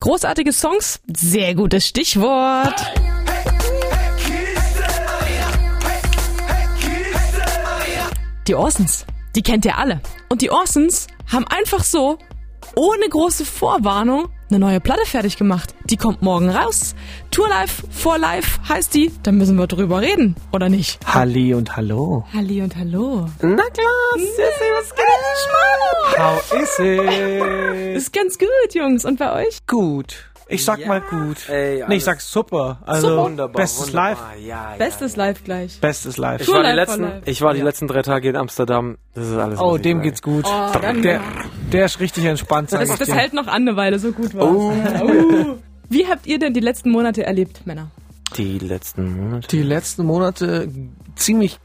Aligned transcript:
Großartige 0.00 0.52
Songs, 0.52 1.00
sehr 1.12 1.56
gutes 1.56 1.88
Stichwort. 1.88 2.80
Die 8.46 8.54
Orsons, 8.54 9.04
die 9.34 9.42
kennt 9.42 9.64
ihr 9.64 9.76
alle. 9.76 10.00
Und 10.28 10.40
die 10.40 10.52
Orsons 10.52 11.08
haben 11.26 11.48
einfach 11.48 11.82
so, 11.82 12.16
ohne 12.76 13.08
große 13.08 13.44
Vorwarnung, 13.44 14.28
eine 14.50 14.58
neue 14.58 14.80
Platte 14.80 15.04
fertig 15.06 15.36
gemacht. 15.36 15.74
Die 15.84 15.96
kommt 15.96 16.22
morgen 16.22 16.48
raus. 16.50 16.94
Tour 17.30 17.48
Life 17.48 17.82
for 17.90 18.18
Life 18.18 18.58
heißt 18.68 18.94
die. 18.94 19.12
Da 19.22 19.32
müssen 19.32 19.56
wir 19.56 19.66
drüber 19.66 20.00
reden, 20.00 20.36
oder 20.52 20.68
nicht? 20.68 20.98
Halli 21.06 21.54
und 21.54 21.76
Hallo. 21.76 22.24
Halli 22.34 22.62
und 22.62 22.76
Hallo. 22.76 23.28
Na 23.42 23.62
klar, 23.62 24.16
Sissi, 24.16 24.64
was 24.78 24.94
geht? 24.94 26.18
How 26.18 26.62
is 26.62 26.78
it? 26.78 27.96
Ist 27.96 28.12
ganz 28.12 28.38
gut, 28.38 28.74
Jungs. 28.74 29.04
Und 29.04 29.18
bei 29.18 29.46
euch? 29.46 29.66
Gut. 29.66 30.24
Ich 30.50 30.64
sag 30.64 30.78
Ja. 30.78 30.88
mal 30.88 31.02
gut. 31.02 31.46
Ey, 31.50 31.84
nee, 31.88 31.96
ich 31.96 32.04
sag 32.04 32.22
super. 32.22 32.78
Also 32.86 33.08
So 33.08 33.16
wunderbar, 33.24 33.60
bestes 33.60 33.88
wunderbar. 33.88 34.10
Live. 34.10 34.18
Ja, 34.46 34.70
ja, 34.72 34.76
Bestes 34.78 35.16
Live 35.16 35.44
gleich. 35.44 35.78
Bestes 35.78 36.16
Live. 36.16 36.40
Ich 36.40 36.48
war, 36.48 36.62
die 36.62 36.70
letzten, 36.72 37.12
ich 37.26 37.42
war 37.42 37.52
die 37.52 37.60
letzten 37.60 37.86
drei 37.86 38.00
Tage 38.00 38.30
in 38.30 38.36
Amsterdam. 38.36 38.96
Das 39.12 39.26
ist 39.26 39.36
alles. 39.36 39.60
Oh, 39.60 39.76
dem 39.76 40.00
geht's 40.00 40.22
gut. 40.22 40.46
Oh, 40.46 40.78
der, 41.02 41.20
der 41.72 41.84
ist 41.86 42.00
richtig 42.00 42.24
entspannt, 42.24 42.70
sag 42.70 42.80
Das, 42.80 42.90
ich 42.90 42.96
das 42.98 43.08
dir. 43.08 43.14
hält 43.14 43.32
noch 43.32 43.46
an 43.46 43.62
eine 43.68 43.76
Weile, 43.76 43.98
so 43.98 44.12
gut 44.12 44.34
war's. 44.34 44.46
Oh. 44.46 44.72
Wie 45.88 46.06
habt 46.06 46.26
ihr 46.26 46.38
denn 46.38 46.52
die 46.54 46.60
letzten 46.60 46.90
Monate 46.90 47.24
erlebt, 47.24 47.66
Männer? 47.66 47.90
Die 48.36 48.58
letzten 48.58 49.16
Monate. 49.16 49.48
die 49.48 49.62
letzten 49.62 50.04
Monate 50.04 50.70
ziemlich 51.16 51.58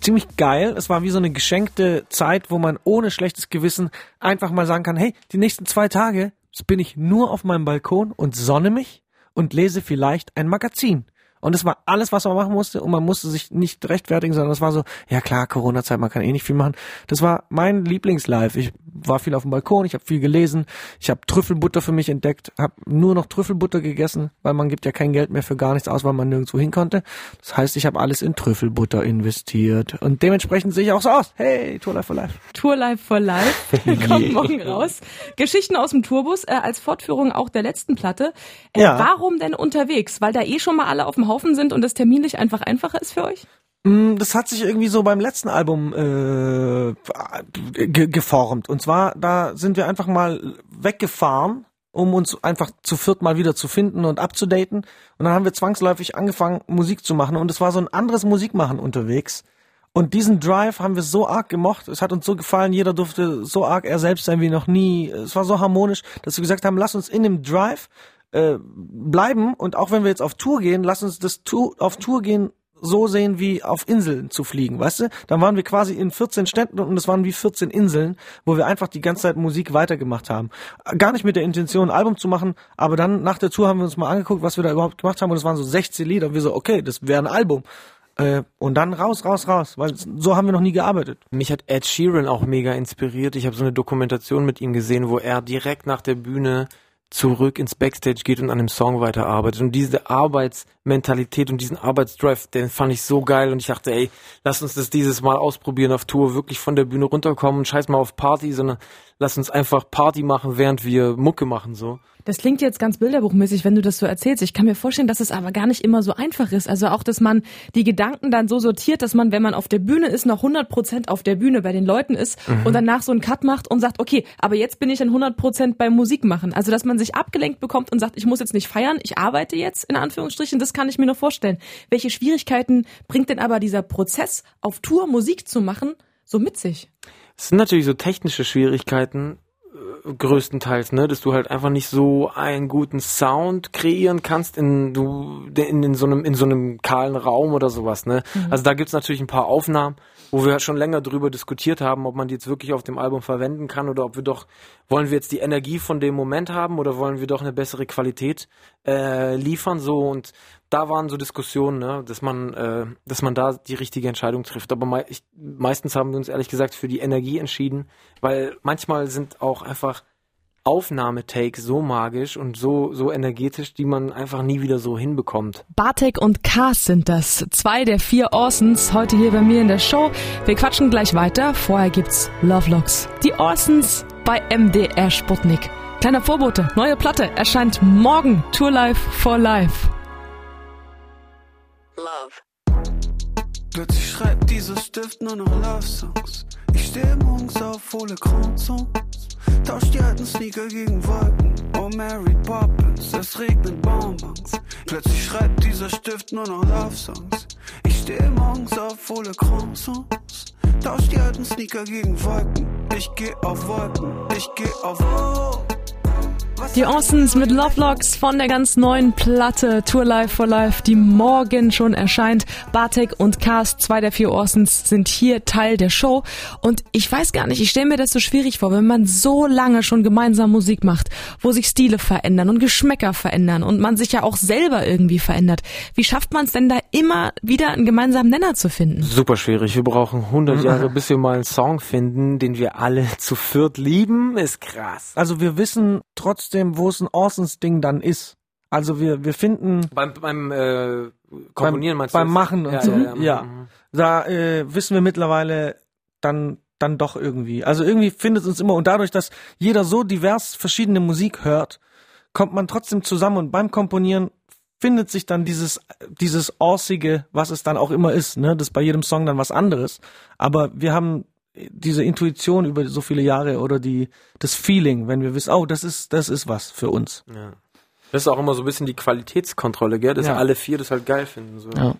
ziemlich 0.00 0.36
geil. 0.36 0.74
Es 0.76 0.90
war 0.90 1.02
wie 1.02 1.08
so 1.10 1.16
eine 1.18 1.30
geschenkte 1.30 2.04
Zeit, 2.10 2.50
wo 2.50 2.58
man 2.58 2.78
ohne 2.84 3.10
schlechtes 3.10 3.48
Gewissen 3.48 3.90
einfach 4.20 4.50
mal 4.50 4.66
sagen 4.66 4.84
kann, 4.84 4.96
hey, 4.96 5.14
die 5.32 5.38
nächsten 5.38 5.64
zwei 5.64 5.88
Tage 5.88 6.32
bin 6.66 6.78
ich 6.80 6.96
nur 6.96 7.30
auf 7.30 7.44
meinem 7.44 7.64
Balkon 7.64 8.12
und 8.12 8.36
sonne 8.36 8.70
mich 8.70 9.02
und 9.34 9.52
lese 9.54 9.80
vielleicht 9.82 10.36
ein 10.36 10.48
Magazin. 10.48 11.06
Und 11.40 11.54
das 11.54 11.64
war 11.64 11.78
alles, 11.86 12.12
was 12.12 12.24
man 12.24 12.34
machen 12.34 12.52
musste 12.52 12.80
und 12.80 12.90
man 12.90 13.04
musste 13.04 13.28
sich 13.28 13.50
nicht 13.50 13.88
rechtfertigen, 13.88 14.32
sondern 14.34 14.52
es 14.52 14.60
war 14.60 14.72
so, 14.72 14.82
ja 15.08 15.20
klar, 15.20 15.46
Corona-Zeit, 15.46 15.98
man 16.00 16.10
kann 16.10 16.22
eh 16.22 16.32
nicht 16.32 16.44
viel 16.44 16.56
machen. 16.56 16.74
Das 17.06 17.22
war 17.22 17.44
mein 17.48 17.84
Lieblingslife. 17.84 18.58
Ich 18.58 18.72
war 18.84 19.18
viel 19.18 19.34
auf 19.34 19.42
dem 19.42 19.50
Balkon, 19.50 19.84
ich 19.84 19.94
habe 19.94 20.04
viel 20.04 20.20
gelesen, 20.20 20.64
ich 21.00 21.10
habe 21.10 21.20
Trüffelbutter 21.26 21.82
für 21.82 21.92
mich 21.92 22.08
entdeckt, 22.08 22.52
habe 22.58 22.72
nur 22.86 23.14
noch 23.14 23.26
Trüffelbutter 23.26 23.80
gegessen, 23.80 24.30
weil 24.42 24.54
man 24.54 24.68
gibt 24.70 24.86
ja 24.86 24.92
kein 24.92 25.12
Geld 25.12 25.30
mehr 25.30 25.42
für 25.42 25.56
gar 25.56 25.74
nichts 25.74 25.86
aus, 25.88 26.02
weil 26.04 26.14
man 26.14 26.28
nirgendwo 26.30 26.58
hin 26.58 26.70
konnte. 26.70 27.02
Das 27.40 27.56
heißt, 27.56 27.76
ich 27.76 27.84
habe 27.86 28.00
alles 28.00 28.22
in 28.22 28.34
Trüffelbutter 28.34 29.02
investiert 29.04 30.00
und 30.00 30.22
dementsprechend 30.22 30.72
sehe 30.74 30.84
ich 30.84 30.92
auch 30.92 31.02
so 31.02 31.10
aus. 31.10 31.32
Hey, 31.36 31.78
Tour 31.78 31.94
Life 31.94 32.06
for 32.06 32.16
Life. 32.16 32.38
Tour 32.54 32.76
Life 32.76 33.04
for 33.04 33.20
Life 33.20 33.78
kommt 34.08 34.32
morgen 34.32 34.62
raus. 34.62 35.00
Geschichten 35.36 35.76
aus 35.76 35.90
dem 35.90 36.02
Tourbus 36.02 36.44
äh, 36.44 36.52
als 36.52 36.80
Fortführung 36.80 37.32
auch 37.32 37.48
der 37.50 37.62
letzten 37.62 37.94
Platte. 37.94 38.32
Äh, 38.72 38.82
Ja. 38.82 38.98
Warum 38.98 39.38
denn 39.38 39.54
unterwegs? 39.54 40.20
Weil 40.20 40.32
da 40.32 40.40
eh 40.42 40.58
schon 40.58 40.76
mal 40.76 40.86
alle 40.86 41.06
auf 41.06 41.16
dem 41.16 41.25
Haufen 41.28 41.54
sind 41.54 41.72
und 41.72 41.84
es 41.84 41.94
terminlich 41.94 42.38
einfach 42.38 42.62
einfacher 42.62 43.00
ist 43.00 43.12
für 43.12 43.24
euch? 43.24 43.46
Mm, 43.84 44.16
Das 44.16 44.34
hat 44.34 44.48
sich 44.48 44.62
irgendwie 44.62 44.88
so 44.88 45.02
beim 45.02 45.20
letzten 45.20 45.48
Album 45.48 45.92
äh, 45.94 46.94
ge 47.72 48.06
geformt. 48.08 48.68
Und 48.68 48.82
zwar, 48.82 49.14
da 49.16 49.56
sind 49.56 49.76
wir 49.76 49.86
einfach 49.86 50.06
mal 50.06 50.56
weggefahren, 50.70 51.66
um 51.92 52.12
uns 52.14 52.42
einfach 52.42 52.70
zu 52.82 52.96
viert 52.96 53.22
mal 53.22 53.36
wieder 53.36 53.54
zu 53.54 53.68
finden 53.68 54.04
und 54.04 54.18
abzudaten. 54.18 54.78
Und 54.78 55.24
dann 55.24 55.32
haben 55.32 55.44
wir 55.44 55.52
zwangsläufig 55.52 56.16
angefangen, 56.16 56.60
Musik 56.66 57.04
zu 57.04 57.14
machen. 57.14 57.36
Und 57.36 57.50
es 57.50 57.60
war 57.60 57.72
so 57.72 57.78
ein 57.78 57.88
anderes 57.88 58.24
Musikmachen 58.24 58.78
unterwegs. 58.78 59.44
Und 59.92 60.12
diesen 60.12 60.40
Drive 60.40 60.78
haben 60.78 60.94
wir 60.94 61.02
so 61.02 61.26
arg 61.26 61.48
gemocht. 61.48 61.88
Es 61.88 62.02
hat 62.02 62.12
uns 62.12 62.26
so 62.26 62.36
gefallen. 62.36 62.74
Jeder 62.74 62.92
durfte 62.92 63.46
so 63.46 63.64
arg 63.64 63.86
er 63.86 63.98
selbst 63.98 64.26
sein 64.26 64.42
wie 64.42 64.50
noch 64.50 64.66
nie. 64.66 65.10
Es 65.10 65.34
war 65.34 65.44
so 65.44 65.58
harmonisch, 65.58 66.02
dass 66.22 66.36
wir 66.36 66.42
gesagt 66.42 66.66
haben, 66.66 66.76
lass 66.76 66.94
uns 66.94 67.08
in 67.08 67.22
dem 67.22 67.42
Drive 67.42 67.88
äh, 68.32 68.58
bleiben. 68.60 69.54
Und 69.54 69.76
auch 69.76 69.90
wenn 69.90 70.02
wir 70.02 70.10
jetzt 70.10 70.22
auf 70.22 70.34
Tour 70.34 70.60
gehen, 70.60 70.82
lass 70.82 71.02
uns 71.02 71.18
das 71.18 71.42
Tour, 71.42 71.74
auf 71.78 71.96
Tour 71.96 72.22
gehen 72.22 72.50
so 72.80 73.06
sehen, 73.06 73.38
wie 73.38 73.62
auf 73.62 73.88
Inseln 73.88 74.30
zu 74.30 74.44
fliegen, 74.44 74.78
weißt 74.78 75.00
du? 75.00 75.08
Dann 75.26 75.40
waren 75.40 75.56
wir 75.56 75.62
quasi 75.62 75.94
in 75.94 76.10
14 76.10 76.46
Städten 76.46 76.78
und 76.78 76.96
es 76.96 77.08
waren 77.08 77.24
wie 77.24 77.32
14 77.32 77.70
Inseln, 77.70 78.16
wo 78.44 78.56
wir 78.56 78.66
einfach 78.66 78.88
die 78.88 79.00
ganze 79.00 79.22
Zeit 79.22 79.36
Musik 79.36 79.72
weitergemacht 79.72 80.30
haben. 80.30 80.50
Gar 80.98 81.12
nicht 81.12 81.24
mit 81.24 81.36
der 81.36 81.42
Intention, 81.42 81.90
ein 81.90 81.96
Album 81.96 82.16
zu 82.16 82.28
machen, 82.28 82.54
aber 82.76 82.96
dann 82.96 83.22
nach 83.22 83.38
der 83.38 83.50
Tour 83.50 83.68
haben 83.68 83.78
wir 83.78 83.84
uns 83.84 83.96
mal 83.96 84.10
angeguckt, 84.10 84.42
was 84.42 84.56
wir 84.56 84.64
da 84.64 84.72
überhaupt 84.72 84.98
gemacht 84.98 85.22
haben 85.22 85.30
und 85.30 85.36
es 85.36 85.44
waren 85.44 85.56
so 85.56 85.64
16 85.64 86.06
Lieder 86.06 86.28
und 86.28 86.34
wir 86.34 86.40
so, 86.40 86.54
okay, 86.54 86.82
das 86.82 87.06
wäre 87.06 87.20
ein 87.20 87.26
Album. 87.26 87.62
Äh, 88.16 88.44
und 88.58 88.74
dann 88.74 88.94
raus, 88.94 89.24
raus, 89.24 89.46
raus, 89.46 89.76
weil 89.76 89.92
so 89.94 90.36
haben 90.36 90.46
wir 90.46 90.52
noch 90.52 90.60
nie 90.60 90.72
gearbeitet. 90.72 91.18
Mich 91.30 91.52
hat 91.52 91.64
Ed 91.66 91.84
Sheeran 91.86 92.26
auch 92.26 92.42
mega 92.42 92.72
inspiriert. 92.72 93.36
Ich 93.36 93.46
habe 93.46 93.56
so 93.56 93.62
eine 93.62 93.72
Dokumentation 93.72 94.46
mit 94.46 94.60
ihm 94.60 94.72
gesehen, 94.72 95.08
wo 95.08 95.18
er 95.18 95.42
direkt 95.42 95.86
nach 95.86 96.00
der 96.00 96.14
Bühne 96.14 96.68
zurück 97.10 97.58
ins 97.58 97.74
Backstage 97.74 98.22
geht 98.24 98.40
und 98.40 98.50
an 98.50 98.58
dem 98.58 98.68
Song 98.68 99.00
weiterarbeitet. 99.00 99.60
Und 99.60 99.72
diese 99.72 100.10
Arbeitsmentalität 100.10 101.50
und 101.50 101.60
diesen 101.60 101.76
Arbeitsdrive, 101.76 102.48
den 102.48 102.68
fand 102.68 102.92
ich 102.92 103.02
so 103.02 103.22
geil 103.22 103.52
und 103.52 103.60
ich 103.60 103.66
dachte, 103.66 103.92
ey, 103.92 104.10
lass 104.44 104.62
uns 104.62 104.74
das 104.74 104.90
dieses 104.90 105.22
Mal 105.22 105.36
ausprobieren 105.36 105.92
auf 105.92 106.04
Tour, 106.04 106.34
wirklich 106.34 106.58
von 106.58 106.76
der 106.76 106.84
Bühne 106.84 107.04
runterkommen 107.04 107.58
und 107.58 107.68
scheiß 107.68 107.88
mal 107.88 107.98
auf 107.98 108.16
Party, 108.16 108.52
sondern 108.52 108.78
lass 109.18 109.38
uns 109.38 109.50
einfach 109.50 109.88
Party 109.90 110.22
machen, 110.22 110.58
während 110.58 110.84
wir 110.84 111.16
Mucke 111.16 111.46
machen, 111.46 111.74
so. 111.74 112.00
Das 112.26 112.38
klingt 112.38 112.60
jetzt 112.60 112.80
ganz 112.80 112.98
bilderbuchmäßig, 112.98 113.64
wenn 113.64 113.76
du 113.76 113.82
das 113.82 113.98
so 113.98 114.04
erzählst. 114.04 114.42
Ich 114.42 114.52
kann 114.52 114.66
mir 114.66 114.74
vorstellen, 114.74 115.06
dass 115.06 115.20
es 115.20 115.30
aber 115.30 115.52
gar 115.52 115.68
nicht 115.68 115.82
immer 115.82 116.02
so 116.02 116.12
einfach 116.12 116.50
ist. 116.50 116.68
Also 116.68 116.88
auch, 116.88 117.04
dass 117.04 117.20
man 117.20 117.42
die 117.76 117.84
Gedanken 117.84 118.32
dann 118.32 118.48
so 118.48 118.58
sortiert, 118.58 119.02
dass 119.02 119.14
man, 119.14 119.30
wenn 119.30 119.42
man 119.42 119.54
auf 119.54 119.68
der 119.68 119.78
Bühne 119.78 120.08
ist, 120.08 120.26
noch 120.26 120.38
100 120.38 120.68
Prozent 120.68 121.08
auf 121.08 121.22
der 121.22 121.36
Bühne 121.36 121.62
bei 121.62 121.70
den 121.70 121.86
Leuten 121.86 122.16
ist 122.16 122.36
und 122.64 122.72
danach 122.72 123.02
so 123.02 123.12
einen 123.12 123.20
Cut 123.20 123.44
macht 123.44 123.70
und 123.70 123.78
sagt, 123.78 124.00
okay, 124.00 124.24
aber 124.38 124.56
jetzt 124.56 124.80
bin 124.80 124.90
ich 124.90 124.98
dann 124.98 125.08
100 125.08 125.36
Prozent 125.36 125.78
beim 125.78 125.94
Musik 125.94 126.24
machen. 126.24 126.52
Also, 126.52 126.72
dass 126.72 126.84
man 126.84 126.98
sich 126.98 127.14
abgelenkt 127.14 127.60
bekommt 127.60 127.92
und 127.92 128.00
sagt, 128.00 128.16
ich 128.16 128.26
muss 128.26 128.40
jetzt 128.40 128.54
nicht 128.54 128.66
feiern, 128.66 128.98
ich 129.04 129.18
arbeite 129.18 129.54
jetzt, 129.54 129.84
in 129.84 129.94
Anführungsstrichen, 129.94 130.58
das 130.58 130.72
kann 130.72 130.88
ich 130.88 130.98
mir 130.98 131.06
nur 131.06 131.14
vorstellen. 131.14 131.58
Welche 131.90 132.10
Schwierigkeiten 132.10 132.86
bringt 133.06 133.28
denn 133.28 133.38
aber 133.38 133.60
dieser 133.60 133.82
Prozess, 133.82 134.42
auf 134.60 134.80
Tour 134.80 135.06
Musik 135.06 135.46
zu 135.46 135.60
machen, 135.60 135.94
so 136.24 136.40
mit 136.40 136.56
sich? 136.56 136.90
Es 137.38 137.50
sind 137.50 137.58
natürlich 137.58 137.84
so 137.84 137.92
technische 137.92 138.42
Schwierigkeiten, 138.42 139.38
größtenteils, 140.18 140.92
ne, 140.92 141.08
dass 141.08 141.20
du 141.20 141.32
halt 141.32 141.50
einfach 141.50 141.70
nicht 141.70 141.88
so 141.88 142.30
einen 142.34 142.68
guten 142.68 143.00
Sound 143.00 143.72
kreieren 143.72 144.22
kannst 144.22 144.56
in 144.56 144.94
du 144.94 145.46
in, 145.56 145.82
in 145.82 145.94
so 145.94 146.06
einem 146.06 146.24
in 146.24 146.34
so 146.34 146.44
einem 146.44 146.80
kahlen 146.82 147.16
Raum 147.16 147.52
oder 147.52 147.68
sowas, 147.70 148.06
ne? 148.06 148.22
Also 148.50 148.62
da 148.62 148.74
gibt's 148.74 148.92
natürlich 148.92 149.20
ein 149.20 149.26
paar 149.26 149.46
Aufnahmen, 149.46 149.96
wo 150.30 150.44
wir 150.44 150.58
schon 150.60 150.76
länger 150.76 151.00
drüber 151.00 151.30
diskutiert 151.30 151.80
haben, 151.80 152.06
ob 152.06 152.14
man 152.14 152.28
die 152.28 152.34
jetzt 152.34 152.46
wirklich 152.46 152.72
auf 152.72 152.82
dem 152.82 152.98
Album 152.98 153.22
verwenden 153.22 153.68
kann 153.68 153.88
oder 153.88 154.04
ob 154.04 154.16
wir 154.16 154.22
doch 154.22 154.46
wollen 154.88 155.06
wir 155.06 155.14
jetzt 155.14 155.32
die 155.32 155.38
Energie 155.38 155.78
von 155.78 156.00
dem 156.00 156.14
Moment 156.14 156.50
haben 156.50 156.78
oder 156.78 156.96
wollen 156.96 157.20
wir 157.20 157.26
doch 157.26 157.40
eine 157.40 157.52
bessere 157.52 157.86
Qualität 157.86 158.48
äh, 158.86 159.36
liefern 159.36 159.80
so 159.80 159.98
und 159.98 160.32
da 160.70 160.88
waren 160.88 161.08
so 161.08 161.16
Diskussionen, 161.16 161.78
ne, 161.78 162.02
dass 162.04 162.22
man, 162.22 162.54
äh, 162.54 162.86
dass 163.04 163.22
man 163.22 163.34
da 163.34 163.52
die 163.52 163.74
richtige 163.74 164.08
Entscheidung 164.08 164.42
trifft. 164.42 164.72
Aber 164.72 164.86
mei 164.86 165.04
ich, 165.08 165.22
meistens 165.36 165.94
haben 165.94 166.10
wir 166.10 166.16
uns 166.16 166.28
ehrlich 166.28 166.48
gesagt 166.48 166.74
für 166.74 166.88
die 166.88 166.98
Energie 166.98 167.38
entschieden, 167.38 167.88
weil 168.20 168.56
manchmal 168.62 169.06
sind 169.06 169.40
auch 169.40 169.62
einfach 169.62 170.02
Aufnahmetakes 170.64 171.62
so 171.62 171.80
magisch 171.80 172.36
und 172.36 172.56
so 172.56 172.92
so 172.92 173.12
energetisch, 173.12 173.74
die 173.74 173.84
man 173.84 174.12
einfach 174.12 174.42
nie 174.42 174.60
wieder 174.60 174.80
so 174.80 174.98
hinbekommt. 174.98 175.64
Bartek 175.76 176.20
und 176.20 176.42
Kars 176.42 176.84
sind 176.84 177.08
das. 177.08 177.46
Zwei 177.50 177.84
der 177.84 178.00
vier 178.00 178.32
Orsons 178.32 178.92
heute 178.92 179.16
hier 179.16 179.30
bei 179.30 179.42
mir 179.42 179.60
in 179.60 179.68
der 179.68 179.78
Show. 179.78 180.10
Wir 180.44 180.56
quatschen 180.56 180.90
gleich 180.90 181.14
weiter. 181.14 181.54
Vorher 181.54 181.90
gibt's 181.90 182.28
Lovelocks. 182.42 183.08
Die 183.22 183.32
Orsons 183.34 184.04
bei 184.24 184.42
MDR 184.50 185.08
Sputnik. 185.08 185.70
Kleiner 186.00 186.20
Vorbote, 186.20 186.68
neue 186.76 186.96
Platte 186.96 187.30
erscheint 187.36 187.80
morgen. 187.82 188.44
Tour 188.52 188.70
Life 188.70 189.00
for 189.10 189.38
Life. 189.38 189.88
Plötzlich 193.76 194.10
schreibt 194.10 194.48
dieser 194.48 194.76
Stift 194.76 195.20
nur 195.20 195.36
noch 195.36 195.50
Love 195.62 195.82
Songs. 195.82 196.46
Ich 196.72 196.86
stehe 196.86 197.16
morgens 197.16 197.60
auf, 197.60 197.82
hole 197.92 198.14
Croissants. 198.14 199.28
Tausch 199.66 199.90
die 199.90 200.00
alten 200.00 200.24
Sneaker 200.24 200.66
gegen 200.68 201.06
Wolken. 201.06 201.54
Oh 201.78 201.90
Mary 201.94 202.34
Poppins, 202.46 203.12
es 203.12 203.38
regnet 203.38 203.82
Bonbons. 203.82 204.52
Plötzlich 204.86 205.26
schreibt 205.26 205.62
dieser 205.62 205.90
Stift 205.90 206.32
nur 206.32 206.46
noch 206.46 206.64
Love 206.64 206.94
Songs. 206.94 207.46
Ich 207.86 207.98
stehe 207.98 208.30
morgens 208.30 208.78
auf, 208.78 208.96
hole 209.10 209.32
Croissants. 209.32 210.54
Tausch 210.82 211.08
die 211.08 211.18
alten 211.18 211.44
Sneaker 211.44 211.84
gegen 211.84 212.22
Wolken. 212.24 212.66
Ich 212.96 213.10
geh 213.14 213.34
auf 213.42 213.66
Wolken, 213.68 214.12
ich 214.34 214.48
geh 214.54 214.70
auf 214.82 214.98
oh. 215.00 215.65
Die 216.74 216.84
Orsons 216.84 217.34
mit 217.34 217.50
Lovelocks 217.50 218.16
von 218.16 218.38
der 218.38 218.48
ganz 218.48 218.76
neuen 218.76 219.12
Platte 219.12 219.82
Tour 219.84 220.04
Life 220.04 220.36
for 220.36 220.46
Life, 220.46 220.82
die 220.82 220.94
morgen 220.94 221.70
schon 221.70 221.94
erscheint. 221.94 222.44
Bartek 222.72 223.14
und 223.18 223.40
Cast, 223.40 223.80
zwei 223.80 224.00
der 224.00 224.12
vier 224.12 224.30
Orsons, 224.30 224.88
sind 224.88 225.08
hier 225.08 225.44
Teil 225.44 225.76
der 225.76 225.90
Show. 225.90 226.22
Und 226.60 226.82
ich 226.92 227.10
weiß 227.10 227.32
gar 227.32 227.46
nicht, 227.46 227.60
ich 227.60 227.70
stelle 227.70 227.86
mir 227.86 227.96
das 227.96 228.10
so 228.10 228.20
schwierig 228.20 228.58
vor, 228.58 228.72
wenn 228.72 228.86
man 228.86 229.06
so 229.06 229.46
lange 229.46 229.82
schon 229.82 230.02
gemeinsam 230.02 230.50
Musik 230.50 230.84
macht, 230.84 231.08
wo 231.40 231.52
sich 231.52 231.66
Stile 231.66 231.98
verändern 231.98 232.48
und 232.50 232.58
Geschmäcker 232.58 233.12
verändern 233.12 233.62
und 233.62 233.80
man 233.80 233.96
sich 233.96 234.12
ja 234.12 234.22
auch 234.22 234.36
selber 234.36 234.86
irgendwie 234.86 235.18
verändert. 235.18 235.62
Wie 235.94 236.04
schafft 236.04 236.32
man 236.32 236.46
es 236.46 236.52
denn 236.52 236.68
da 236.68 236.78
immer 236.90 237.32
wieder 237.42 237.70
einen 237.70 237.86
gemeinsamen 237.86 238.30
Nenner 238.30 238.54
zu 238.54 238.68
finden? 238.68 239.02
Super 239.02 239.36
schwierig. 239.36 239.76
Wir 239.76 239.84
brauchen 239.84 240.24
100 240.24 240.64
Jahre, 240.64 240.90
bis 240.90 241.10
wir 241.10 241.18
mal 241.18 241.34
einen 241.34 241.44
Song 241.44 241.80
finden, 241.80 242.38
den 242.38 242.56
wir 242.56 242.78
alle 242.78 243.06
zu 243.18 243.34
viert 243.34 243.78
lieben. 243.78 244.36
Ist 244.36 244.60
krass. 244.60 245.12
Also 245.14 245.40
wir 245.40 245.56
wissen 245.56 246.00
trotz 246.14 246.45
trotzdem, 246.46 246.76
wo 246.76 246.88
es 246.88 247.00
ein 247.00 247.08
Orsons-Ding 247.12 247.80
dann 247.80 248.00
ist. 248.00 248.36
Also 248.70 249.00
wir, 249.00 249.24
wir 249.24 249.34
finden 249.34 249.88
Beim, 249.94 250.12
beim 250.14 250.52
äh, 250.52 251.10
Komponieren 251.54 251.96
meinst 251.98 252.12
beim 252.12 252.28
du? 252.28 252.32
Machen 252.32 252.66
und 252.66 252.72
ja, 252.72 252.82
so. 252.82 252.92
Ja, 252.92 252.98
ja, 252.98 253.14
Ja. 253.16 253.42
mhm. 253.42 253.68
da 253.92 254.26
äh, 254.26 254.74
wissen 254.74 254.94
wir 254.94 255.00
mittlerweile 255.00 255.76
dann 256.20 256.58
dann 256.78 256.98
doch 256.98 257.16
irgendwie. 257.16 257.64
Also 257.64 257.84
irgendwie 257.84 258.10
findet 258.10 258.42
es 258.42 258.48
uns 258.48 258.60
immer 258.60 258.74
und 258.74 258.86
dadurch, 258.86 259.10
dass 259.10 259.30
jeder 259.58 259.84
so 259.84 260.02
divers 260.02 260.54
verschiedene 260.54 261.00
Musik 261.00 261.42
hört, 261.42 261.80
kommt 262.34 262.52
man 262.52 262.68
trotzdem 262.68 263.02
zusammen 263.02 263.38
und 263.38 263.50
beim 263.50 263.70
Komponieren 263.70 264.30
findet 264.78 265.10
sich 265.10 265.24
dann 265.24 265.46
dieses 265.46 265.80
dieses 266.20 266.52
Orsige, 266.60 267.24
was 267.32 267.50
es 267.50 267.62
dann 267.62 267.78
auch 267.78 267.90
immer 267.90 268.12
ist, 268.12 268.36
ne, 268.36 268.54
das 268.56 268.68
ist 268.68 268.72
bei 268.74 268.82
jedem 268.82 269.02
Song 269.02 269.24
dann 269.24 269.38
was 269.38 269.50
anderes, 269.50 270.00
aber 270.36 270.70
wir 270.74 270.92
haben 270.92 271.24
diese 271.70 272.04
Intuition 272.04 272.64
über 272.64 272.86
so 272.86 273.00
viele 273.00 273.22
Jahre 273.22 273.58
oder 273.60 273.78
die 273.78 274.08
das 274.38 274.54
Feeling, 274.54 275.08
wenn 275.08 275.22
wir 275.22 275.34
wissen, 275.34 275.52
oh, 275.52 275.66
das 275.66 275.84
ist 275.84 276.12
das 276.12 276.28
ist 276.28 276.46
was 276.48 276.70
für 276.70 276.90
uns. 276.90 277.24
Ja. 277.34 277.52
Das 278.12 278.22
ist 278.22 278.28
auch 278.28 278.38
immer 278.38 278.54
so 278.54 278.62
ein 278.62 278.64
bisschen 278.66 278.86
die 278.86 278.94
Qualitätskontrolle, 278.94 279.98
gell? 279.98 280.14
Dass 280.14 280.26
Ja. 280.26 280.36
alle 280.36 280.54
vier 280.54 280.78
das 280.78 280.90
halt 280.90 281.06
geil 281.06 281.26
finden. 281.26 281.58
So. 281.58 281.70
Ja. 281.70 281.94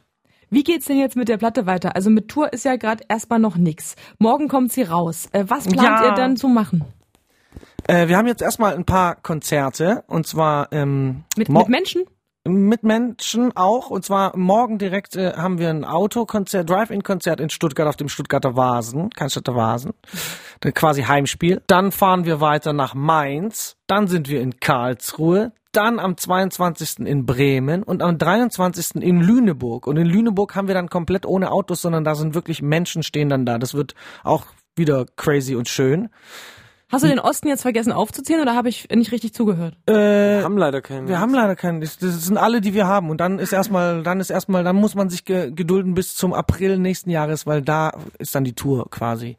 Wie 0.51 0.63
geht's 0.63 0.87
denn 0.87 0.99
jetzt 0.99 1.17
mit 1.17 1.29
der 1.29 1.39
Platte 1.39 1.67
weiter? 1.67 1.97
Also 1.97 2.09
mit 2.11 2.29
Tour 2.29 2.53
ist 2.53 2.65
ja 2.65 2.77
gerade 2.77 3.03
erstmal 3.09 3.41
noch 3.41 3.57
nix. 3.57 3.97
Morgen 4.19 4.47
kommt 4.49 4.73
sie 4.73 4.83
raus. 4.83 5.29
Äh, 5.33 5.45
was 5.49 5.65
plant 5.65 5.83
Ja. 6.01 6.05
ihr 6.07 6.15
dann 6.15 6.37
zu 6.37 6.47
machen? 6.49 6.85
Äh, 7.89 8.09
wir 8.09 8.17
haben 8.17 8.27
jetzt 8.29 8.43
erstmal 8.43 8.75
ein 8.75 8.85
paar 8.85 9.17
Konzerte 9.17 10.05
und 10.07 10.27
zwar 10.27 10.73
ähm, 10.73 11.25
Mit, 11.37 11.49
mit 11.49 11.69
Menschen? 11.69 12.05
Mit 12.49 12.83
Menschen 12.83 13.57
auch. 13.57 13.91
Und 13.91 14.05
zwar 14.05 14.37
morgen 14.37 14.79
direkt 14.79 15.17
äh, 15.17 15.33
haben 15.35 15.59
wir 15.59 15.71
ein 15.71 15.85
Autokonzert, 15.85 16.69
Drive-In-Konzert 16.69 17.41
in 17.41 17.51
Stuttgart 17.51 17.89
auf 17.89 17.97
dem 17.97 18.09
Stuttgarter 18.09 18.57
Vasen, 18.57 19.11
Cannstatter 19.11 19.55
Vasen. 19.55 19.93
Dann 20.61 20.75
quasi 20.75 21.03
Heimspiel. 21.03 21.63
Dann 21.67 21.93
fahren 21.93 22.25
wir 22.25 22.41
weiter 22.41 22.73
nach 22.73 22.95
Mainz. 22.95 23.77
Dann 23.87 24.07
sind 24.07 24.29
wir 24.29 24.41
in 24.41 24.61
Karlsruhe. 24.61 25.53
Dann 25.73 25.99
am 25.99 26.17
22. 26.17 27.01
in 27.01 27.27
Bremen 27.27 27.83
und 27.83 28.03
am 28.03 28.17
23. 28.17 29.03
in 29.03 29.21
Lüneburg. 29.21 29.87
Und 29.87 29.99
in 29.99 30.07
Lüneburg 30.07 30.55
haben 30.55 30.69
wir 30.69 30.75
dann 30.75 30.89
komplett 30.89 31.27
ohne 31.27 31.51
Autos, 31.51 31.83
sondern 31.83 32.05
da 32.05 32.15
sind 32.15 32.35
wirklich 32.35 32.63
Menschen 32.63 33.03
stehen 33.03 33.29
dann 33.29 33.45
da. 33.45 33.59
Das 33.59 33.75
wird 33.75 33.95
auch 34.25 34.47
wieder 34.75 35.05
crazy 35.17 35.55
und 35.55 35.69
schön. 35.69 36.09
Hast 36.89 37.03
du 37.03 37.09
den 37.09 37.19
Osten 37.19 37.49
jetzt 37.49 37.63
vergessen 37.63 37.91
aufzuzählen 37.93 38.43
oder 38.43 38.55
habe 38.55 38.69
ich 38.69 38.89
nicht 38.95 39.11
richtig 39.11 39.35
zugehört? 39.35 39.77
Äh, 39.89 39.93
Wir 40.39 40.45
haben 40.45 40.57
leider 40.57 40.81
keinen. 40.81 41.09
Wir 41.09 41.19
haben 41.19 41.35
leider 41.35 41.57
keinen. 41.57 41.81
Das, 41.81 41.99
das 41.99 42.25
sind 42.25 42.39
alle, 42.39 42.61
die 42.61 42.75
wir 42.75 42.87
haben. 42.87 43.11
Und 43.11 43.21
dann 43.21 43.41
ist 43.41 43.53
erstmal, 43.53 44.05
dann 44.05 44.21
ist 44.21 44.31
erstmal, 44.31 44.63
dann 44.63 44.77
muss 44.77 44.95
man 44.95 45.09
sich 45.09 45.25
ge 45.25 45.51
gedulden 45.51 45.95
bis 45.95 46.15
zum 46.15 46.33
April 46.33 46.79
nächsten 46.79 47.11
Jahres, 47.11 47.45
weil 47.45 47.61
da 47.63 47.93
ist 48.19 48.35
dann 48.37 48.45
die 48.45 48.53
Tour 48.55 48.89
quasi. 48.91 49.37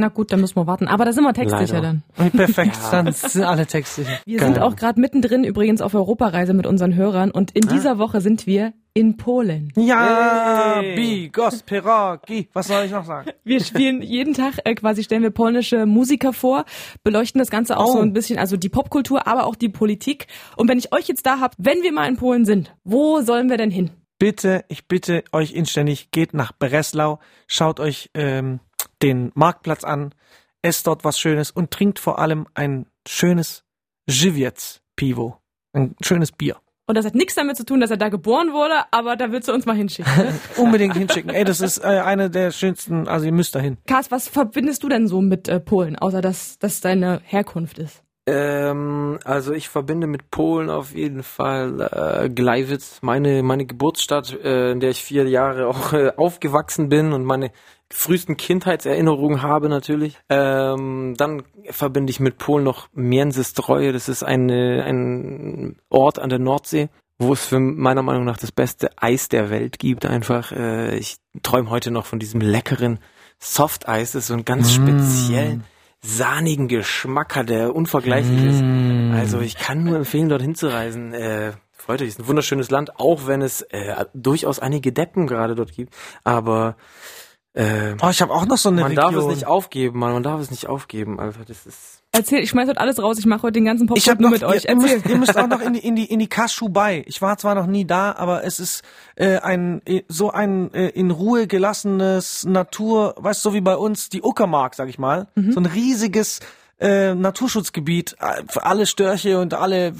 Na 0.00 0.08
gut, 0.08 0.32
dann 0.32 0.40
müssen 0.40 0.56
wir 0.56 0.66
warten. 0.66 0.88
Aber 0.88 1.04
da 1.04 1.12
sind 1.12 1.24
wir 1.24 1.32
textsicher 1.34 1.80
Leider. 1.80 2.00
dann. 2.16 2.30
Perfekt, 2.30 2.78
dann 2.90 3.12
sind 3.12 3.44
alle 3.44 3.66
Texte. 3.66 4.06
Wir 4.24 4.38
sind 4.40 4.58
auch 4.58 4.74
gerade 4.76 4.98
mittendrin 5.00 5.44
übrigens 5.44 5.82
auf 5.82 5.94
Europareise 5.94 6.54
mit 6.54 6.66
unseren 6.66 6.94
Hörern 6.94 7.30
und 7.30 7.50
in 7.52 7.68
dieser 7.68 7.98
Woche 7.98 8.20
sind 8.20 8.46
wir 8.46 8.72
in 8.94 9.16
Polen. 9.18 9.72
Ja, 9.76 10.76
Hey. 10.80 10.96
Bigos, 10.96 11.62
Pierogi. 11.62 12.48
Was 12.54 12.68
soll 12.68 12.84
ich 12.86 12.90
noch 12.92 13.04
sagen? 13.04 13.30
Wir 13.44 13.60
spielen 13.62 14.02
jeden 14.02 14.34
Tag 14.34 14.54
äh, 14.64 14.74
quasi, 14.74 15.04
stellen 15.04 15.22
wir 15.22 15.30
polnische 15.30 15.84
Musiker 15.86 16.32
vor, 16.32 16.64
beleuchten 17.04 17.38
das 17.38 17.50
Ganze 17.50 17.76
auch 17.76 17.86
Oh. 17.90 17.92
so 17.92 18.00
ein 18.00 18.12
bisschen, 18.12 18.38
also 18.38 18.56
die 18.56 18.68
Popkultur, 18.68 19.26
aber 19.26 19.44
auch 19.46 19.54
die 19.54 19.68
Politik. 19.68 20.26
Und 20.56 20.68
wenn 20.68 20.78
ich 20.78 20.92
euch 20.92 21.06
jetzt 21.08 21.26
da 21.26 21.40
hab, 21.40 21.54
wenn 21.58 21.82
wir 21.82 21.92
mal 21.92 22.08
in 22.08 22.16
Polen 22.16 22.44
sind, 22.44 22.74
wo 22.84 23.20
sollen 23.20 23.48
wir 23.50 23.58
denn 23.58 23.70
hin? 23.70 23.90
Bitte, 24.18 24.64
ich 24.68 24.86
bitte 24.86 25.24
euch 25.32 25.52
inständig, 25.52 26.10
geht 26.10 26.34
nach 26.34 26.52
Breslau, 26.52 27.20
schaut 27.46 27.80
euch 27.80 28.10
ähm, 28.14 28.60
den 29.02 29.30
Marktplatz 29.34 29.84
an, 29.84 30.14
esst 30.62 30.86
dort 30.86 31.04
was 31.04 31.18
Schönes 31.18 31.50
und 31.50 31.70
trinkt 31.70 31.98
vor 31.98 32.18
allem 32.18 32.46
ein 32.54 32.86
schönes 33.06 33.64
Żywiec 34.08 34.80
Pivo. 34.96 35.38
Ein 35.72 35.94
schönes 36.02 36.32
Bier. 36.32 36.56
Und 36.86 36.96
das 36.96 37.06
hat 37.06 37.14
nichts 37.14 37.36
damit 37.36 37.56
zu 37.56 37.64
tun, 37.64 37.80
dass 37.80 37.92
er 37.92 37.96
da 37.96 38.08
geboren 38.08 38.52
wurde, 38.52 38.74
aber 38.90 39.14
da 39.14 39.30
willst 39.30 39.48
du 39.48 39.52
uns 39.52 39.64
mal 39.64 39.76
hinschicken. 39.76 40.12
Ne? 40.16 40.34
Unbedingt 40.56 40.96
hinschicken. 40.96 41.30
Ey, 41.30 41.44
das 41.44 41.60
ist 41.60 41.78
äh, 41.78 41.86
eine 41.86 42.30
der 42.30 42.50
schönsten, 42.50 43.06
also 43.06 43.26
ihr 43.26 43.32
müsst 43.32 43.54
dahin. 43.54 43.78
Kars, 43.86 44.10
was 44.10 44.26
verbindest 44.26 44.82
du 44.82 44.88
denn 44.88 45.06
so 45.06 45.20
mit 45.20 45.48
äh, 45.48 45.60
Polen, 45.60 45.94
außer 45.94 46.20
dass 46.20 46.58
das 46.58 46.80
deine 46.80 47.20
Herkunft 47.24 47.78
ist? 47.78 48.02
Ähm, 48.26 49.18
also 49.24 49.52
ich 49.52 49.68
verbinde 49.68 50.06
mit 50.06 50.30
Polen 50.30 50.68
auf 50.68 50.94
jeden 50.94 51.22
Fall 51.22 51.80
äh, 51.80 52.28
Gleiwitz, 52.28 52.98
meine 53.02 53.42
meine 53.42 53.64
Geburtsstadt, 53.64 54.38
äh, 54.44 54.72
in 54.72 54.80
der 54.80 54.90
ich 54.90 55.02
vier 55.02 55.28
Jahre 55.28 55.66
auch 55.66 55.92
äh, 55.92 56.12
aufgewachsen 56.16 56.90
bin 56.90 57.12
und 57.12 57.24
meine 57.24 57.50
frühesten 57.90 58.36
Kindheitserinnerungen 58.36 59.42
habe 59.42 59.68
natürlich. 59.68 60.18
Ähm, 60.28 61.14
dann 61.16 61.42
verbinde 61.70 62.10
ich 62.10 62.20
mit 62.20 62.38
Polen 62.38 62.64
noch 62.64 62.88
Międzyzdroje, 62.92 63.92
das 63.92 64.08
ist 64.08 64.22
eine, 64.22 64.84
ein 64.84 65.76
Ort 65.88 66.18
an 66.18 66.28
der 66.28 66.38
Nordsee, 66.38 66.88
wo 67.18 67.32
es 67.32 67.46
für 67.46 67.58
meiner 67.58 68.02
Meinung 68.02 68.24
nach 68.24 68.38
das 68.38 68.52
beste 68.52 68.90
Eis 68.96 69.28
der 69.28 69.50
Welt 69.50 69.78
gibt 69.78 70.06
einfach. 70.06 70.52
Äh, 70.52 70.96
ich 70.98 71.16
träume 71.42 71.70
heute 71.70 71.90
noch 71.90 72.06
von 72.06 72.18
diesem 72.18 72.40
leckeren 72.40 73.00
Softeis, 73.38 74.12
das 74.12 74.26
so 74.26 74.34
einen 74.34 74.44
ganz 74.44 74.72
speziellen 74.72 75.64
sahnigen 76.02 76.68
Geschmack 76.68 77.36
hat, 77.36 77.48
der 77.48 77.74
unvergleichlich 77.74 78.44
ist. 78.44 78.62
Also 79.14 79.40
ich 79.40 79.56
kann 79.56 79.84
nur 79.84 79.96
empfehlen, 79.96 80.28
dorthin 80.28 80.54
zu 80.54 80.68
reisen. 80.68 81.12
Äh, 81.12 81.52
freut 81.72 82.00
euch, 82.00 82.08
ist 82.08 82.20
ein 82.20 82.28
wunderschönes 82.28 82.70
Land, 82.70 82.98
auch 82.98 83.26
wenn 83.26 83.42
es 83.42 83.62
äh, 83.62 84.04
durchaus 84.14 84.58
einige 84.58 84.92
Deppen 84.92 85.26
gerade 85.26 85.54
dort 85.54 85.72
gibt. 85.72 85.94
Aber 86.24 86.76
äh, 87.54 87.94
Oh, 88.02 88.08
ich 88.10 88.22
habe 88.22 88.32
auch 88.32 88.46
noch 88.46 88.56
so 88.58 88.68
eine 88.68 88.82
man 88.82 88.90
Region. 88.92 89.12
darf 89.14 89.22
es 89.24 89.26
nicht 89.34 89.46
aufgeben, 89.46 89.98
Mann. 89.98 90.12
Man 90.12 90.22
darf 90.22 90.40
es 90.40 90.50
nicht 90.50 90.66
aufgeben, 90.68 91.18
Alter. 91.20 91.40
Das 91.46 91.66
ist 91.66 91.96
Erzähl, 92.12 92.42
ich 92.42 92.50
schmeiß 92.50 92.68
heute 92.68 92.80
alles 92.80 93.00
raus, 93.00 93.18
ich 93.20 93.26
mache 93.26 93.42
heute 93.42 93.52
den 93.52 93.64
ganzen 93.64 93.84
ich 93.84 93.88
Podcast 93.88 94.08
habe 94.10 94.22
nur 94.22 94.30
noch, 94.30 94.38
mit 94.40 94.44
euch. 94.44 94.64
ihr, 94.64 94.70
ihr, 94.70 94.76
Erzähl. 94.76 94.96
müsst, 94.96 95.06
ihr 95.08 95.16
müsst 95.16 95.36
auch 95.38 95.46
noch 95.46 95.60
in 95.60 95.74
die 95.74 95.78
in 95.78 95.94
die 95.94 96.06
in 96.06 96.18
die 96.18 96.26
Kaschubei. 96.28 97.04
Ich 97.06 97.22
war 97.22 97.36
zwar 97.38 97.54
noch 97.54 97.66
nie 97.66 97.84
da, 97.84 98.12
aber 98.16 98.42
es 98.42 98.58
ist 98.58 98.82
äh, 99.14 99.38
ein 99.38 99.80
äh, 99.86 100.02
so 100.08 100.30
ein 100.32 100.74
äh, 100.74 100.88
in 100.88 101.12
Ruhe 101.12 101.46
gelassenes 101.46 102.44
Natur, 102.46 103.14
weißt 103.18 103.44
du, 103.44 103.50
so 103.50 103.54
wie 103.54 103.60
bei 103.60 103.76
uns 103.76 104.08
die 104.08 104.22
Uckermark, 104.22 104.74
sag 104.74 104.88
ich 104.88 104.98
mal, 104.98 105.28
Mhm. 105.36 105.52
so 105.52 105.60
ein 105.60 105.66
riesiges 105.66 106.40
äh, 106.80 107.14
Naturschutzgebiet 107.14 108.16
äh, 108.20 108.42
für 108.48 108.64
alle 108.64 108.86
Störche 108.86 109.38
und 109.38 109.54
alle 109.54 109.92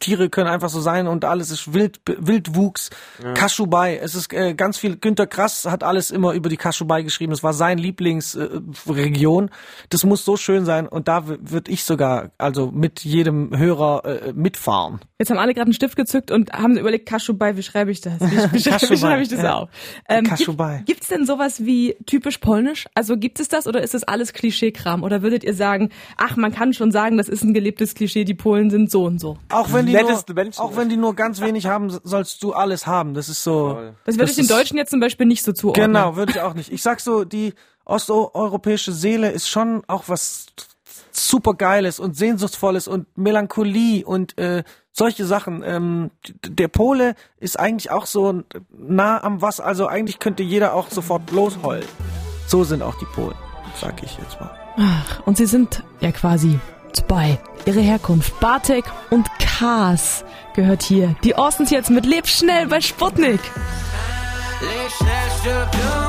Tiere 0.00 0.30
können 0.30 0.48
einfach 0.48 0.70
so 0.70 0.80
sein 0.80 1.06
und 1.06 1.24
alles 1.24 1.50
ist 1.50 1.74
wild 1.74 2.00
Wildwuchs. 2.06 2.90
Kaschubei, 3.34 3.98
es 4.02 4.14
ist 4.14 4.32
äh, 4.32 4.54
ganz 4.54 4.78
viel. 4.78 4.96
Günter 4.96 5.26
Grass 5.26 5.66
hat 5.66 5.84
alles 5.84 6.10
immer 6.10 6.32
über 6.32 6.48
die 6.48 6.56
Kaschubei 6.56 7.02
geschrieben. 7.02 7.32
Es 7.32 7.42
war 7.42 7.52
sein 7.52 7.78
Lieblingsregion. 7.78 9.48
Äh, 9.48 9.50
das 9.90 10.04
muss 10.04 10.24
so 10.24 10.36
schön 10.36 10.64
sein 10.64 10.88
und 10.88 11.08
da 11.08 11.26
würde 11.26 11.70
ich 11.70 11.84
sogar 11.84 12.30
also 12.38 12.70
mit 12.70 13.04
jedem 13.04 13.56
Hörer 13.56 14.04
äh, 14.04 14.32
mitfahren. 14.32 15.00
Jetzt 15.18 15.30
haben 15.30 15.38
alle 15.38 15.54
gerade 15.54 15.66
einen 15.66 15.74
Stift 15.74 15.96
gezückt 15.96 16.30
und 16.30 16.52
haben 16.52 16.76
überlegt, 16.76 17.06
Kaschubai, 17.06 17.56
wie 17.56 17.62
schreibe 17.62 17.90
ich 17.90 18.00
das? 18.00 18.20
Wie, 18.20 18.52
wie, 18.52 18.60
schreibe, 18.60 18.78
Kaschubai, 18.78 19.20
ich 19.20 19.28
das 19.28 19.42
ja. 19.42 19.54
auf? 19.54 19.68
Ähm, 20.08 20.24
Kaschubai. 20.24 20.76
gibt, 20.78 20.86
gibt's 20.86 21.08
denn 21.08 21.26
sowas 21.26 21.64
wie 21.64 21.96
typisch 22.06 22.38
polnisch? 22.38 22.86
Also 22.94 23.16
gibt 23.16 23.40
es 23.40 23.48
das 23.48 23.66
oder 23.66 23.82
ist 23.82 23.92
das 23.92 24.04
alles 24.04 24.32
Klischeekram? 24.32 25.02
Oder 25.02 25.22
würdet 25.22 25.44
ihr 25.44 25.52
sagen, 25.52 25.90
ach, 26.16 26.36
man 26.36 26.52
kann 26.52 26.72
schon 26.72 26.92
sagen, 26.92 27.16
das 27.18 27.28
ist 27.28 27.42
ein 27.42 27.54
gelebtes 27.54 27.94
Klischee, 27.94 28.24
die 28.24 28.34
Polen 28.34 28.70
sind 28.70 28.90
so 28.90 29.04
und 29.04 29.20
so? 29.20 29.38
Auch 29.50 29.72
wenn 29.72 29.86
die 29.86 29.92
nur, 29.92 30.24
Menschen. 30.34 30.60
auch 30.60 30.76
wenn 30.76 30.88
die 30.88 30.96
nur 30.96 31.14
ganz 31.14 31.40
wenig 31.40 31.66
haben, 31.66 31.90
sollst 32.02 32.42
du 32.42 32.52
alles 32.52 32.86
haben. 32.86 33.14
Das 33.14 33.28
ist 33.28 33.42
so. 33.42 33.78
Das 34.04 34.16
würde 34.16 34.30
ich 34.30 34.36
den 34.36 34.48
Deutschen 34.48 34.76
jetzt 34.76 34.90
zum 34.90 35.00
Beispiel 35.00 35.26
nicht 35.26 35.44
so 35.44 35.52
zuordnen. 35.52 35.92
Genau, 35.92 36.16
würde 36.16 36.32
ich 36.32 36.40
auch 36.40 36.54
nicht. 36.54 36.72
Ich 36.72 36.82
sag 36.82 37.00
so, 37.00 37.24
die 37.24 37.54
osteuropäische 37.84 38.92
Seele 38.92 39.30
ist 39.30 39.48
schon 39.48 39.82
auch 39.86 40.04
was 40.06 40.46
super 41.10 41.54
geiles 41.54 42.00
und 42.00 42.16
sehnsuchtsvolles 42.16 42.88
und 42.88 43.06
Melancholie 43.16 44.04
und 44.04 44.36
äh, 44.38 44.64
solche 44.90 45.24
Sachen. 45.26 45.62
Ähm, 45.64 46.10
der 46.46 46.68
Pole 46.68 47.14
ist 47.38 47.58
eigentlich 47.58 47.90
auch 47.90 48.06
so 48.06 48.42
nah 48.70 49.22
am 49.22 49.42
was, 49.42 49.60
also 49.60 49.86
eigentlich 49.86 50.18
könnte 50.18 50.42
jeder 50.42 50.74
auch 50.74 50.90
sofort 50.90 51.30
losheulen. 51.30 51.86
So 52.46 52.64
sind 52.64 52.82
auch 52.82 52.96
die 52.98 53.06
Polen, 53.06 53.36
sag 53.80 54.02
ich 54.02 54.18
jetzt 54.18 54.40
mal. 54.40 54.63
Ach, 54.76 55.20
und 55.26 55.36
sie 55.36 55.46
sind 55.46 55.82
ja 56.00 56.12
quasi 56.12 56.58
zwei. 56.92 57.38
Ihre 57.66 57.80
Herkunft, 57.80 58.38
Bartek 58.40 58.84
und 59.10 59.26
Kas 59.38 60.24
gehört 60.54 60.82
hier. 60.82 61.14
Die 61.24 61.34
Orsons 61.34 61.70
jetzt 61.70 61.90
mit 61.90 62.06
Leb 62.06 62.26
schnell 62.26 62.66
bei 62.66 62.80
Sputnik. 62.80 63.40
Leb 64.60 64.90
schnell, 64.90 65.30
stirb 65.40 66.03